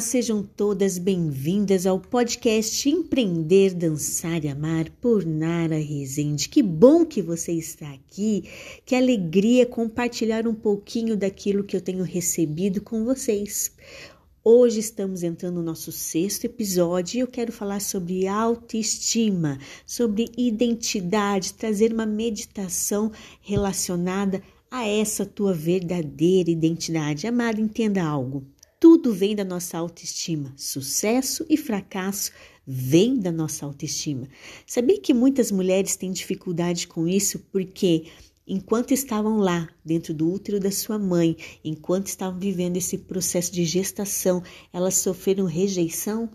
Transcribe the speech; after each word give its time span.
sejam 0.00 0.42
todas 0.42 0.96
bem-vindas 0.96 1.84
ao 1.84 2.00
podcast 2.00 2.88
Empreender, 2.88 3.74
Dançar 3.74 4.42
e 4.42 4.48
Amar 4.48 4.88
por 4.98 5.26
Nara 5.26 5.76
Rezende. 5.76 6.48
Que 6.48 6.62
bom 6.62 7.04
que 7.04 7.20
você 7.20 7.52
está 7.52 7.90
aqui, 7.92 8.44
que 8.86 8.96
alegria 8.96 9.66
compartilhar 9.66 10.48
um 10.48 10.54
pouquinho 10.54 11.18
daquilo 11.18 11.64
que 11.64 11.76
eu 11.76 11.82
tenho 11.82 12.02
recebido 12.02 12.80
com 12.80 13.04
vocês. 13.04 13.72
Hoje 14.42 14.80
estamos 14.80 15.22
entrando 15.22 15.56
no 15.56 15.62
nosso 15.62 15.92
sexto 15.92 16.46
episódio 16.46 17.18
e 17.18 17.20
eu 17.20 17.26
quero 17.26 17.52
falar 17.52 17.80
sobre 17.80 18.26
autoestima, 18.26 19.58
sobre 19.84 20.30
identidade, 20.34 21.52
trazer 21.52 21.92
uma 21.92 22.06
meditação 22.06 23.12
relacionada 23.42 24.42
a 24.70 24.88
essa 24.88 25.26
tua 25.26 25.52
verdadeira 25.52 26.50
identidade. 26.50 27.26
Amada, 27.26 27.60
entenda 27.60 28.02
algo. 28.02 28.46
Tudo 28.80 29.12
vem 29.12 29.36
da 29.36 29.44
nossa 29.44 29.76
autoestima. 29.76 30.54
Sucesso 30.56 31.44
e 31.50 31.56
fracasso 31.58 32.32
vem 32.66 33.20
da 33.20 33.30
nossa 33.30 33.66
autoestima. 33.66 34.26
Sabia 34.66 34.98
que 34.98 35.12
muitas 35.12 35.52
mulheres 35.52 35.96
têm 35.96 36.10
dificuldade 36.10 36.88
com 36.88 37.06
isso 37.06 37.40
porque 37.52 38.06
enquanto 38.46 38.92
estavam 38.92 39.36
lá, 39.36 39.68
dentro 39.84 40.14
do 40.14 40.32
útero 40.32 40.58
da 40.58 40.70
sua 40.70 40.98
mãe, 40.98 41.36
enquanto 41.62 42.06
estavam 42.06 42.40
vivendo 42.40 42.78
esse 42.78 42.96
processo 42.96 43.52
de 43.52 43.66
gestação, 43.66 44.42
elas 44.72 44.94
sofreram 44.94 45.44
rejeição, 45.44 46.30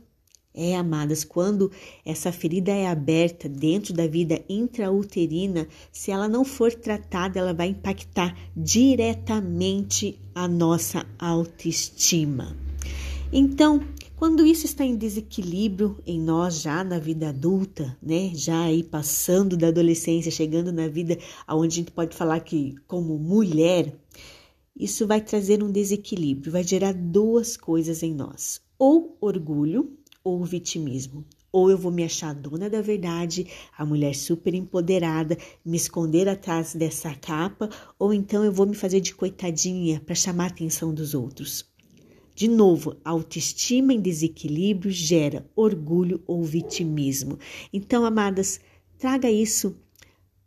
é, 0.56 0.76
amadas, 0.76 1.24
quando 1.24 1.72
essa 2.06 2.32
ferida 2.32 2.72
é 2.72 2.88
aberta 2.88 3.50
dentro 3.50 3.94
da 3.94 4.08
vida 4.08 4.42
intrauterina, 4.48 5.68
se 5.92 6.12
ela 6.12 6.28
não 6.28 6.46
for 6.46 6.74
tratada, 6.74 7.38
ela 7.38 7.54
vai 7.54 7.68
impactar 7.68 8.36
diretamente 8.56 10.20
a 10.34 10.48
nossa 10.48 11.06
autoestima. 11.20 12.56
Então, 13.32 13.82
quando 14.16 14.46
isso 14.46 14.66
está 14.66 14.86
em 14.86 14.96
desequilíbrio 14.96 15.98
em 16.08 16.20
nós 16.22 16.62
já 16.62 16.84
na 16.86 16.98
vida 16.98 17.30
adulta, 17.30 17.98
né, 18.02 18.32
já 18.34 18.62
aí 18.62 18.82
passando 18.82 19.58
da 19.58 19.68
adolescência, 19.68 20.32
chegando 20.32 20.72
na 20.72 20.88
vida 20.88 21.18
onde 21.50 21.76
a 21.76 21.78
gente 21.82 21.92
pode 21.92 22.16
falar 22.16 22.40
que 22.40 22.76
como 22.88 23.20
mulher, 23.20 23.94
isso 24.74 25.06
vai 25.06 25.20
trazer 25.20 25.62
um 25.62 25.72
desequilíbrio, 25.72 26.52
vai 26.52 26.64
gerar 26.64 26.94
duas 26.94 27.58
coisas 27.58 28.04
em 28.04 28.14
nós: 28.14 28.62
ou 28.80 29.18
orgulho, 29.20 29.98
ou 30.26 30.44
vitimismo. 30.44 31.24
Ou 31.52 31.70
eu 31.72 31.78
vou 31.78 31.92
me 31.92 32.04
achar 32.04 32.34
dona 32.34 32.70
da 32.70 32.82
verdade, 32.82 33.48
a 33.78 33.86
mulher 33.86 34.14
super 34.14 34.54
empoderada, 34.54 35.38
me 35.64 35.78
esconder 35.78 36.28
atrás 36.28 36.76
dessa 36.76 37.14
capa, 37.16 37.70
ou 37.98 38.14
então 38.14 38.44
eu 38.44 38.52
vou 38.52 38.66
me 38.66 38.76
fazer 38.76 39.00
de 39.00 39.16
coitadinha 39.16 40.02
para 40.02 40.16
chamar 40.16 40.46
a 40.46 40.48
atenção 40.48 40.94
dos 40.94 41.14
outros. 41.14 41.64
De 42.36 42.50
novo, 42.50 42.98
autoestima 43.06 43.94
em 43.94 44.02
desequilíbrio 44.02 44.92
gera 44.92 45.50
orgulho 45.56 46.22
ou 46.28 46.44
vitimismo. 46.44 47.40
Então, 47.72 48.04
amadas, 48.04 48.60
traga 48.98 49.32
isso 49.32 49.78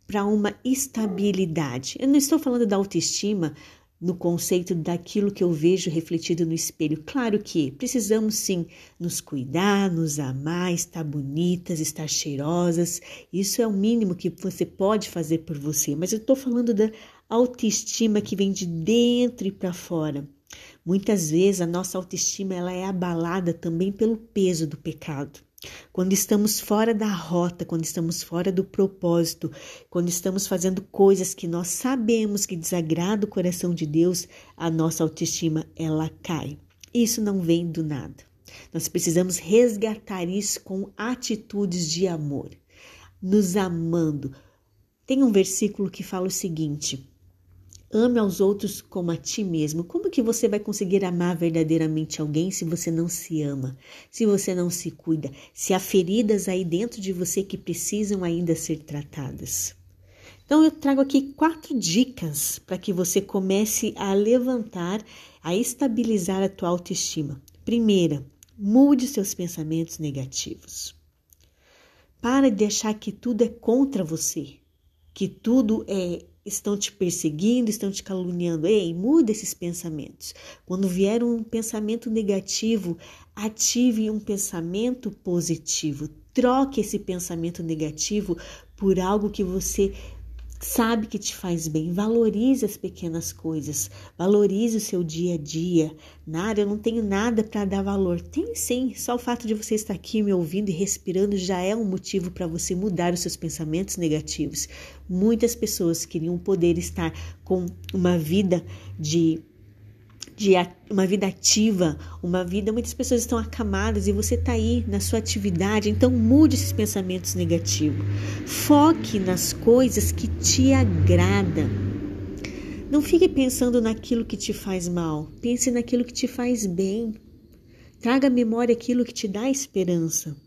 para 0.05 0.25
uma 0.25 0.55
estabilidade. 0.63 1.95
Eu 1.99 2.07
não 2.07 2.17
estou 2.17 2.37
falando 2.37 2.67
da 2.67 2.75
autoestima 2.75 3.55
no 3.99 4.15
conceito 4.15 4.73
daquilo 4.73 5.31
que 5.31 5.43
eu 5.43 5.51
vejo 5.51 5.89
refletido 5.89 6.45
no 6.45 6.53
espelho. 6.53 7.03
Claro 7.05 7.39
que 7.39 7.71
precisamos 7.71 8.35
sim 8.35 8.65
nos 8.99 9.19
cuidar, 9.19 9.91
nos 9.91 10.19
amar, 10.19 10.73
estar 10.73 11.03
bonitas, 11.03 11.79
estar 11.79 12.07
cheirosas. 12.07 13.01
Isso 13.31 13.61
é 13.61 13.67
o 13.67 13.73
mínimo 13.73 14.15
que 14.15 14.29
você 14.29 14.65
pode 14.65 15.09
fazer 15.09 15.39
por 15.39 15.57
você. 15.57 15.95
Mas 15.95 16.13
eu 16.13 16.19
estou 16.19 16.35
falando 16.35 16.73
da 16.73 16.89
autoestima 17.27 18.21
que 18.21 18.35
vem 18.35 18.51
de 18.51 18.65
dentro 18.65 19.47
e 19.47 19.51
para 19.51 19.73
fora. 19.73 20.27
Muitas 20.85 21.29
vezes 21.29 21.61
a 21.61 21.67
nossa 21.67 21.97
autoestima 21.97 22.55
ela 22.55 22.71
é 22.71 22.85
abalada 22.85 23.53
também 23.53 23.91
pelo 23.91 24.17
peso 24.17 24.65
do 24.65 24.77
pecado. 24.77 25.39
Quando 25.91 26.13
estamos 26.13 26.59
fora 26.59 26.93
da 26.93 27.11
rota, 27.11 27.65
quando 27.65 27.83
estamos 27.83 28.23
fora 28.23 28.51
do 28.51 28.63
propósito, 28.63 29.51
quando 29.89 30.07
estamos 30.07 30.47
fazendo 30.47 30.81
coisas 30.81 31.33
que 31.33 31.47
nós 31.47 31.67
sabemos 31.67 32.45
que 32.45 32.55
desagrada 32.55 33.25
o 33.25 33.29
coração 33.29 33.73
de 33.73 33.85
Deus, 33.85 34.27
a 34.55 34.69
nossa 34.69 35.03
autoestima 35.03 35.65
ela 35.75 36.09
cai. 36.23 36.57
Isso 36.93 37.21
não 37.21 37.41
vem 37.41 37.69
do 37.69 37.83
nada. 37.83 38.23
Nós 38.73 38.87
precisamos 38.87 39.37
resgatar 39.37 40.23
isso 40.27 40.61
com 40.61 40.91
atitudes 40.95 41.89
de 41.89 42.07
amor, 42.07 42.49
nos 43.21 43.55
amando. 43.55 44.33
Tem 45.05 45.23
um 45.23 45.31
versículo 45.31 45.89
que 45.89 46.03
fala 46.03 46.27
o 46.27 46.31
seguinte: 46.31 47.08
Ame 47.91 48.19
aos 48.19 48.39
outros 48.39 48.81
como 48.81 49.09
a 49.09 49.17
ti 49.17 49.43
mesmo. 49.43 49.83
Como 49.83 50.11
que 50.11 50.21
você 50.21 50.47
vai 50.47 50.59
conseguir 50.59 51.03
amar 51.03 51.35
verdadeiramente 51.35 52.21
alguém 52.21 52.51
se 52.51 52.63
você 52.63 52.91
não 52.91 53.07
se 53.07 53.41
ama, 53.41 53.75
se 54.11 54.27
você 54.27 54.53
não 54.53 54.69
se 54.69 54.91
cuida, 54.91 55.31
se 55.53 55.73
há 55.73 55.79
feridas 55.79 56.47
aí 56.47 56.63
dentro 56.63 57.01
de 57.01 57.11
você 57.11 57.41
que 57.41 57.57
precisam 57.57 58.23
ainda 58.23 58.55
ser 58.55 58.83
tratadas? 58.83 59.75
Então 60.45 60.63
eu 60.63 60.69
trago 60.69 61.01
aqui 61.01 61.33
quatro 61.33 61.77
dicas 61.77 62.59
para 62.59 62.77
que 62.77 62.93
você 62.93 63.21
comece 63.21 63.93
a 63.95 64.13
levantar, 64.13 65.03
a 65.41 65.55
estabilizar 65.55 66.43
a 66.43 66.49
tua 66.49 66.69
autoestima. 66.69 67.41
Primeira, 67.65 68.23
mude 68.55 69.07
seus 69.07 69.33
pensamentos 69.33 69.97
negativos. 69.97 70.95
Para 72.21 72.51
de 72.51 72.65
achar 72.65 72.93
que 72.93 73.11
tudo 73.11 73.43
é 73.43 73.47
contra 73.47 74.03
você, 74.03 74.57
que 75.13 75.27
tudo 75.27 75.85
é 75.87 76.25
estão 76.49 76.77
te 76.77 76.91
perseguindo, 76.91 77.69
estão 77.69 77.89
te 77.91 78.03
caluniando. 78.03 78.67
Ei, 78.67 78.93
muda 78.93 79.31
esses 79.31 79.53
pensamentos. 79.53 80.33
Quando 80.65 80.87
vier 80.87 81.23
um 81.23 81.41
pensamento 81.43 82.09
negativo, 82.09 82.97
ative 83.35 84.09
um 84.09 84.19
pensamento 84.19 85.11
positivo. 85.11 86.09
Troque 86.33 86.81
esse 86.81 86.99
pensamento 86.99 87.63
negativo 87.63 88.37
por 88.75 88.99
algo 88.99 89.29
que 89.29 89.43
você 89.43 89.93
sabe 90.59 91.07
que 91.07 91.17
te 91.17 91.35
faz 91.35 91.67
bem. 91.67 91.91
Valorize 91.91 92.65
as 92.65 92.75
pequenas 92.75 93.31
coisas, 93.31 93.89
valorize 94.17 94.77
o 94.77 94.81
seu 94.81 95.03
dia 95.03 95.35
a 95.35 95.37
dia. 95.37 95.95
Nada, 96.27 96.61
eu 96.61 96.67
não 96.67 96.77
tenho 96.77 97.03
nada 97.03 97.43
para 97.43 97.65
dar 97.65 97.81
valor. 97.81 98.19
Tem 98.19 98.53
sim, 98.53 98.93
só 98.95 99.15
o 99.15 99.19
fato 99.19 99.47
de 99.47 99.53
você 99.53 99.75
estar 99.75 99.93
aqui 99.93 100.21
me 100.21 100.33
ouvindo 100.33 100.69
e 100.69 100.73
respirando 100.73 101.37
já 101.37 101.59
é 101.61 101.75
um 101.75 101.85
motivo 101.85 102.29
para 102.31 102.45
você 102.45 102.75
mudar 102.75 103.13
os 103.13 103.21
seus 103.21 103.37
pensamentos 103.37 103.97
negativos. 103.97 104.67
Muitas 105.07 105.55
pessoas 105.55 106.05
queriam 106.05 106.37
poder 106.37 106.77
estar 106.77 107.13
com 107.43 107.65
uma 107.93 108.17
vida 108.17 108.63
de 108.99 109.41
de 110.39 110.53
uma 110.89 111.05
vida 111.05 111.27
ativa, 111.27 111.97
uma 112.23 112.45
vida. 112.45 112.71
Muitas 112.71 112.93
pessoas 112.93 113.19
estão 113.19 113.37
acamadas 113.37 114.07
e 114.07 114.13
você 114.13 114.35
está 114.35 114.53
aí 114.53 114.85
na 114.87 115.01
sua 115.01 115.19
atividade, 115.19 115.89
então 115.89 116.09
mude 116.09 116.55
esses 116.55 116.71
pensamentos 116.71 117.35
negativos. 117.35 118.05
Foque 118.45 119.19
nas 119.19 119.51
coisas 119.51 120.13
que 120.13 120.29
te 120.29 120.71
agradam. 120.71 121.69
Não 122.89 123.01
fique 123.01 123.27
pensando 123.27 123.81
naquilo 123.81 124.23
que 124.23 124.37
te 124.37 124.53
faz 124.53 124.87
mal, 124.87 125.29
pense 125.41 125.69
naquilo 125.69 126.05
que 126.05 126.13
te 126.13 126.25
faz 126.25 126.65
bem. 126.65 127.15
Traga 127.99 128.27
à 128.27 128.29
memória 128.29 128.73
aquilo 128.73 129.03
que 129.03 129.13
te 129.13 129.27
dá 129.27 129.49
esperança. 129.49 130.37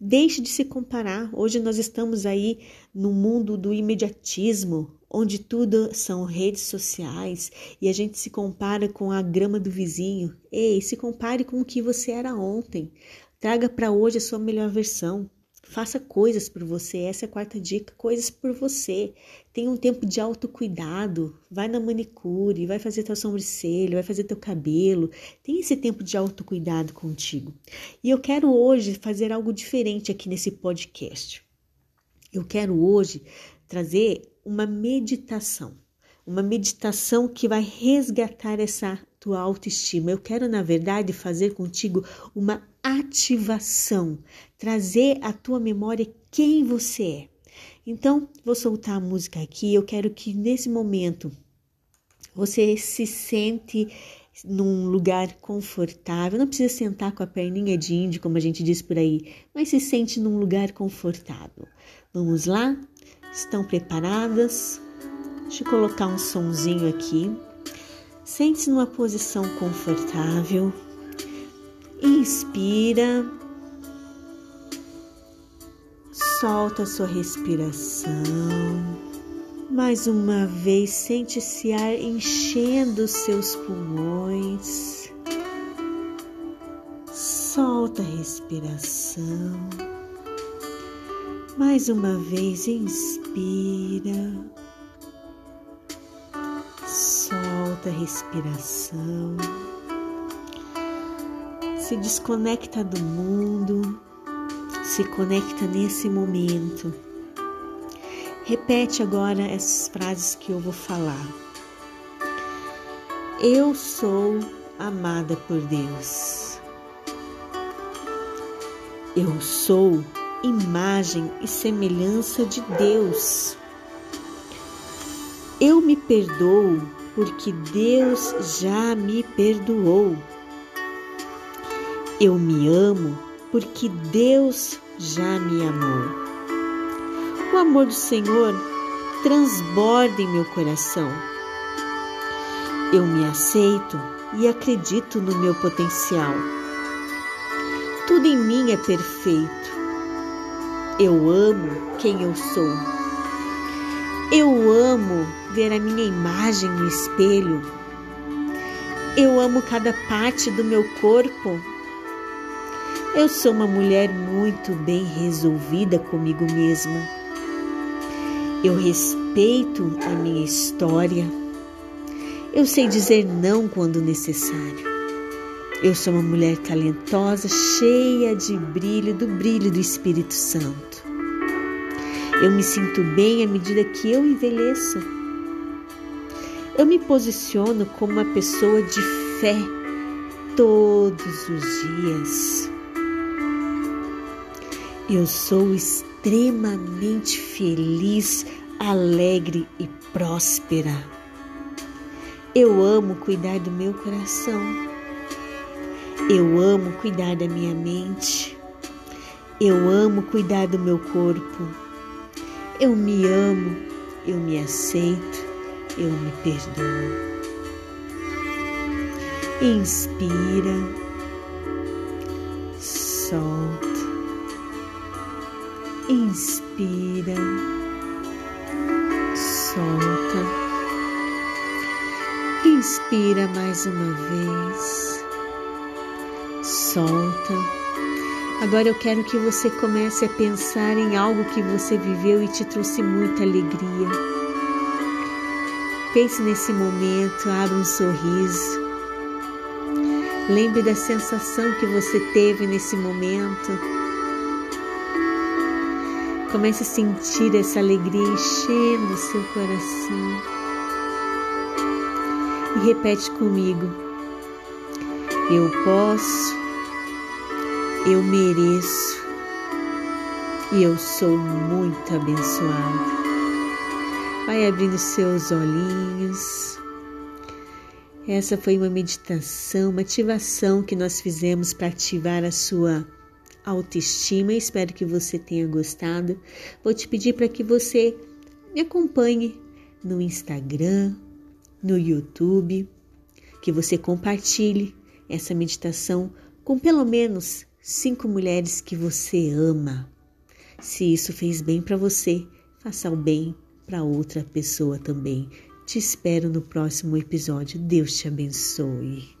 Deixe 0.00 0.40
de 0.40 0.48
se 0.48 0.64
comparar. 0.64 1.28
Hoje 1.32 1.58
nós 1.58 1.76
estamos 1.76 2.24
aí 2.24 2.60
no 2.94 3.12
mundo 3.12 3.58
do 3.58 3.74
imediatismo, 3.74 4.96
onde 5.10 5.40
tudo 5.40 5.92
são 5.92 6.22
redes 6.22 6.62
sociais 6.62 7.50
e 7.82 7.88
a 7.88 7.92
gente 7.92 8.16
se 8.16 8.30
compara 8.30 8.88
com 8.88 9.10
a 9.10 9.20
grama 9.20 9.58
do 9.58 9.72
vizinho. 9.72 10.36
Ei, 10.52 10.80
se 10.80 10.96
compare 10.96 11.42
com 11.42 11.60
o 11.60 11.64
que 11.64 11.82
você 11.82 12.12
era 12.12 12.32
ontem. 12.32 12.92
Traga 13.40 13.68
para 13.68 13.90
hoje 13.90 14.18
a 14.18 14.20
sua 14.20 14.38
melhor 14.38 14.68
versão. 14.70 15.28
Faça 15.62 15.98
coisas 15.98 16.48
por 16.48 16.64
você. 16.64 16.98
Essa 16.98 17.24
é 17.24 17.28
a 17.28 17.30
quarta 17.30 17.60
dica: 17.60 17.92
coisas 17.96 18.30
por 18.30 18.52
você. 18.52 19.12
Tenha 19.52 19.70
um 19.70 19.76
tempo 19.76 20.06
de 20.06 20.20
autocuidado. 20.20 21.38
Vai 21.50 21.68
na 21.68 21.80
manicure, 21.80 22.66
vai 22.66 22.78
fazer 22.78 23.02
tua 23.02 23.16
sobrancelha, 23.16 23.94
vai 23.94 24.02
fazer 24.02 24.24
teu 24.24 24.36
cabelo. 24.36 25.10
Tem 25.42 25.60
esse 25.60 25.76
tempo 25.76 26.02
de 26.02 26.16
autocuidado 26.16 26.92
contigo. 26.92 27.54
E 28.02 28.10
eu 28.10 28.18
quero 28.20 28.52
hoje 28.52 28.94
fazer 28.94 29.32
algo 29.32 29.52
diferente 29.52 30.10
aqui 30.10 30.28
nesse 30.28 30.52
podcast. 30.52 31.42
Eu 32.32 32.44
quero 32.44 32.78
hoje 32.78 33.22
trazer 33.66 34.22
uma 34.44 34.66
meditação, 34.66 35.76
uma 36.26 36.42
meditação 36.42 37.28
que 37.28 37.48
vai 37.48 37.62
resgatar 37.62 38.60
essa 38.60 38.98
tua 39.28 39.40
autoestima. 39.40 40.10
Eu 40.10 40.18
quero, 40.18 40.48
na 40.48 40.62
verdade, 40.62 41.12
fazer 41.12 41.52
contigo 41.52 42.02
uma 42.34 42.62
ativação, 42.82 44.18
trazer 44.56 45.18
à 45.20 45.34
tua 45.34 45.60
memória 45.60 46.10
quem 46.30 46.64
você 46.64 47.02
é. 47.02 47.28
Então, 47.86 48.26
vou 48.42 48.54
soltar 48.54 48.96
a 48.96 49.00
música 49.00 49.42
aqui. 49.42 49.74
Eu 49.74 49.82
quero 49.82 50.08
que 50.08 50.32
nesse 50.32 50.70
momento 50.70 51.30
você 52.34 52.74
se 52.78 53.06
sente 53.06 53.88
num 54.42 54.86
lugar 54.86 55.34
confortável. 55.34 56.38
Não 56.38 56.46
precisa 56.46 56.72
sentar 56.72 57.12
com 57.12 57.22
a 57.22 57.26
perninha 57.26 57.76
de 57.76 57.94
índio, 57.94 58.22
como 58.22 58.38
a 58.38 58.40
gente 58.40 58.62
diz 58.62 58.80
por 58.80 58.96
aí, 58.96 59.34
mas 59.54 59.68
se 59.68 59.78
sente 59.78 60.18
num 60.18 60.38
lugar 60.38 60.72
confortável. 60.72 61.66
Vamos 62.14 62.46
lá? 62.46 62.80
Estão 63.30 63.62
preparadas? 63.62 64.80
Deixa 65.42 65.64
eu 65.64 65.68
colocar 65.70 66.06
um 66.06 66.18
sonzinho 66.18 66.88
aqui. 66.88 67.47
Sente-se 68.28 68.68
numa 68.68 68.86
posição 68.86 69.42
confortável. 69.58 70.70
Inspira. 72.02 73.24
Solta 76.12 76.84
sua 76.84 77.06
respiração. 77.06 78.12
Mais 79.70 80.06
uma 80.06 80.46
vez, 80.46 80.90
sente 80.90 81.38
esse 81.38 81.72
ar 81.72 81.94
enchendo 81.98 83.04
os 83.04 83.12
seus 83.12 83.56
pulmões. 83.56 85.10
Solta 87.10 88.02
a 88.02 88.04
respiração. 88.18 89.58
Mais 91.56 91.88
uma 91.88 92.18
vez, 92.18 92.68
inspira. 92.68 94.57
Solta 97.88 97.90
a 97.90 97.92
respiração. 97.92 99.36
Se 101.78 101.96
desconecta 101.96 102.84
do 102.84 103.00
mundo. 103.00 104.00
Se 104.84 105.04
conecta 105.04 105.66
nesse 105.66 106.08
momento 106.08 106.92
Repete 108.44 109.02
agora 109.02 109.42
essas 109.42 109.88
frases 109.88 110.34
que 110.34 110.52
eu 110.52 110.58
vou 110.58 110.72
falar. 110.72 111.26
Eu 113.40 113.74
sou 113.74 114.38
amada 114.78 115.36
por 115.36 115.60
Deus. 115.60 116.58
Eu 119.14 119.38
sou 119.40 120.02
imagem 120.42 121.30
e 121.42 121.46
semelhança 121.46 122.46
de 122.46 122.62
Deus. 122.78 123.56
Eu 125.60 125.82
me 125.82 125.94
perdoo 125.96 126.97
porque 127.18 127.50
Deus 127.72 128.60
já 128.60 128.94
me 128.94 129.24
perdoou. 129.24 130.16
Eu 132.20 132.38
me 132.38 132.68
amo 132.68 133.18
porque 133.50 133.88
Deus 133.88 134.78
já 134.98 135.40
me 135.40 135.66
amou 135.66 136.28
o 137.52 137.56
amor 137.56 137.86
do 137.86 137.92
Senhor 137.92 138.54
transborda 139.22 140.20
em 140.20 140.28
meu 140.28 140.44
coração. 140.46 141.10
Eu 142.92 143.04
me 143.04 143.24
aceito 143.24 143.98
e 144.34 144.46
acredito 144.46 145.20
no 145.20 145.34
meu 145.38 145.54
potencial. 145.54 146.34
Tudo 148.06 148.26
em 148.26 148.36
mim 148.36 148.70
é 148.70 148.76
perfeito. 148.76 149.48
Eu 151.00 151.30
amo 151.30 151.96
quem 151.98 152.22
eu 152.22 152.34
sou. 152.36 152.97
Eu 154.30 154.70
amo 154.70 155.26
ver 155.54 155.72
a 155.72 155.80
minha 155.80 156.04
imagem 156.04 156.68
no 156.68 156.86
espelho. 156.86 157.62
Eu 159.16 159.40
amo 159.40 159.62
cada 159.62 159.94
parte 160.06 160.50
do 160.50 160.62
meu 160.62 160.84
corpo. 161.00 161.58
Eu 163.14 163.26
sou 163.26 163.52
uma 163.52 163.66
mulher 163.66 164.10
muito 164.10 164.72
bem 164.72 165.02
resolvida 165.02 165.98
comigo 165.98 166.44
mesma. 166.52 167.00
Eu 168.62 168.76
respeito 168.76 169.98
a 170.04 170.10
minha 170.10 170.44
história. 170.44 171.26
Eu 172.52 172.66
sei 172.66 172.86
dizer 172.86 173.24
não 173.24 173.66
quando 173.66 173.98
necessário. 174.02 174.86
Eu 175.82 175.94
sou 175.94 176.12
uma 176.12 176.22
mulher 176.22 176.58
talentosa, 176.58 177.48
cheia 177.48 178.36
de 178.36 178.58
brilho, 178.58 179.14
do 179.14 179.26
brilho 179.26 179.70
do 179.70 179.80
Espírito 179.80 180.34
Santo. 180.34 181.07
Eu 182.40 182.52
me 182.52 182.62
sinto 182.62 183.02
bem 183.02 183.42
à 183.42 183.48
medida 183.48 183.82
que 183.82 184.12
eu 184.12 184.24
envelheço. 184.24 185.00
Eu 186.78 186.86
me 186.86 186.96
posiciono 186.96 187.84
como 187.84 188.12
uma 188.12 188.24
pessoa 188.26 188.80
de 188.80 189.02
fé 189.40 189.56
todos 190.56 191.48
os 191.48 191.62
dias. 192.00 192.70
Eu 195.10 195.26
sou 195.26 195.74
extremamente 195.74 197.40
feliz, 197.40 198.46
alegre 198.78 199.66
e 199.80 199.88
próspera. 200.12 200.94
Eu 202.54 202.80
amo 202.80 203.16
cuidar 203.16 203.58
do 203.58 203.70
meu 203.72 203.92
coração. 203.94 204.60
Eu 206.30 206.60
amo 206.60 206.92
cuidar 207.00 207.34
da 207.34 207.48
minha 207.48 207.74
mente. 207.74 208.56
Eu 209.60 209.74
amo 209.74 210.22
cuidar 210.22 210.68
do 210.68 210.78
meu 210.78 211.00
corpo. 211.00 211.87
Eu 212.80 212.94
me 212.94 213.26
amo, 213.26 213.76
eu 214.24 214.36
me 214.36 214.60
aceito, 214.60 215.44
eu 215.98 216.12
me 216.12 216.32
perdoo. 216.44 217.28
Inspira, 219.60 220.76
solta. 222.78 223.88
Inspira, 226.08 227.34
solta. 229.34 230.38
Inspira 232.64 233.48
mais 233.56 233.86
uma 233.86 234.14
vez, 234.14 235.24
solta. 236.62 237.77
Agora 238.60 238.88
eu 238.88 238.94
quero 238.96 239.22
que 239.22 239.38
você 239.38 239.70
comece 239.70 240.24
a 240.24 240.28
pensar 240.30 240.96
em 240.96 241.16
algo 241.16 241.44
que 241.44 241.62
você 241.62 241.96
viveu 241.96 242.42
e 242.42 242.48
te 242.48 242.64
trouxe 242.64 243.00
muita 243.00 243.44
alegria. 243.44 244.08
Pense 246.12 246.42
nesse 246.42 246.72
momento, 246.72 247.48
abra 247.48 247.76
um 247.76 247.84
sorriso. 247.84 248.80
Lembre 250.48 250.82
da 250.82 250.94
sensação 250.96 251.72
que 251.78 251.86
você 251.86 252.18
teve 252.32 252.66
nesse 252.66 252.96
momento. 252.96 253.78
Comece 256.50 256.82
a 256.82 256.86
sentir 256.86 257.54
essa 257.54 257.78
alegria 257.78 258.20
enchendo 258.20 259.12
o 259.12 259.16
seu 259.16 259.44
coração. 259.54 260.42
E 262.74 262.86
repete 262.86 263.30
comigo: 263.32 263.88
Eu 265.48 265.70
posso, 265.84 266.57
eu 268.12 268.22
mereço 268.22 269.18
e 270.72 270.82
eu 270.82 270.96
sou 270.96 271.36
muito 271.36 272.14
abençoado. 272.14 272.98
Vai 274.46 274.66
abrindo 274.66 274.96
seus 274.96 275.50
olhinhos. 275.50 276.78
Essa 278.26 278.56
foi 278.56 278.78
uma 278.78 278.88
meditação, 278.88 279.90
uma 279.90 280.00
ativação 280.00 280.82
que 280.82 280.96
nós 280.96 281.20
fizemos 281.20 281.74
para 281.74 281.88
ativar 281.88 282.44
a 282.44 282.50
sua 282.50 283.06
autoestima. 283.62 284.54
Espero 284.54 284.94
que 284.94 285.04
você 285.04 285.38
tenha 285.38 285.66
gostado. 285.66 286.40
Vou 286.82 286.94
te 286.94 287.06
pedir 287.06 287.34
para 287.34 287.48
que 287.48 287.62
você 287.62 288.16
me 288.74 288.80
acompanhe 288.80 289.60
no 290.02 290.18
Instagram, 290.18 291.14
no 291.82 291.98
YouTube, 291.98 292.88
que 293.60 293.70
você 293.70 293.98
compartilhe 293.98 294.94
essa 295.28 295.54
meditação 295.54 296.32
com 296.64 296.78
pelo 296.78 297.04
menos 297.04 297.67
cinco 297.80 298.28
mulheres 298.28 298.80
que 298.80 298.96
você 298.96 299.50
ama. 299.50 300.10
Se 300.80 301.12
isso 301.12 301.32
fez 301.32 301.60
bem 301.60 301.80
para 301.80 301.96
você, 301.96 302.46
faça 302.80 303.10
o 303.10 303.16
bem 303.16 303.54
para 303.86 304.02
outra 304.02 304.44
pessoa 304.44 304.98
também. 304.98 305.48
Te 305.86 305.98
espero 305.98 306.48
no 306.48 306.60
próximo 306.60 307.16
episódio. 307.16 307.80
Deus 307.80 308.18
te 308.18 308.28
abençoe. 308.28 309.37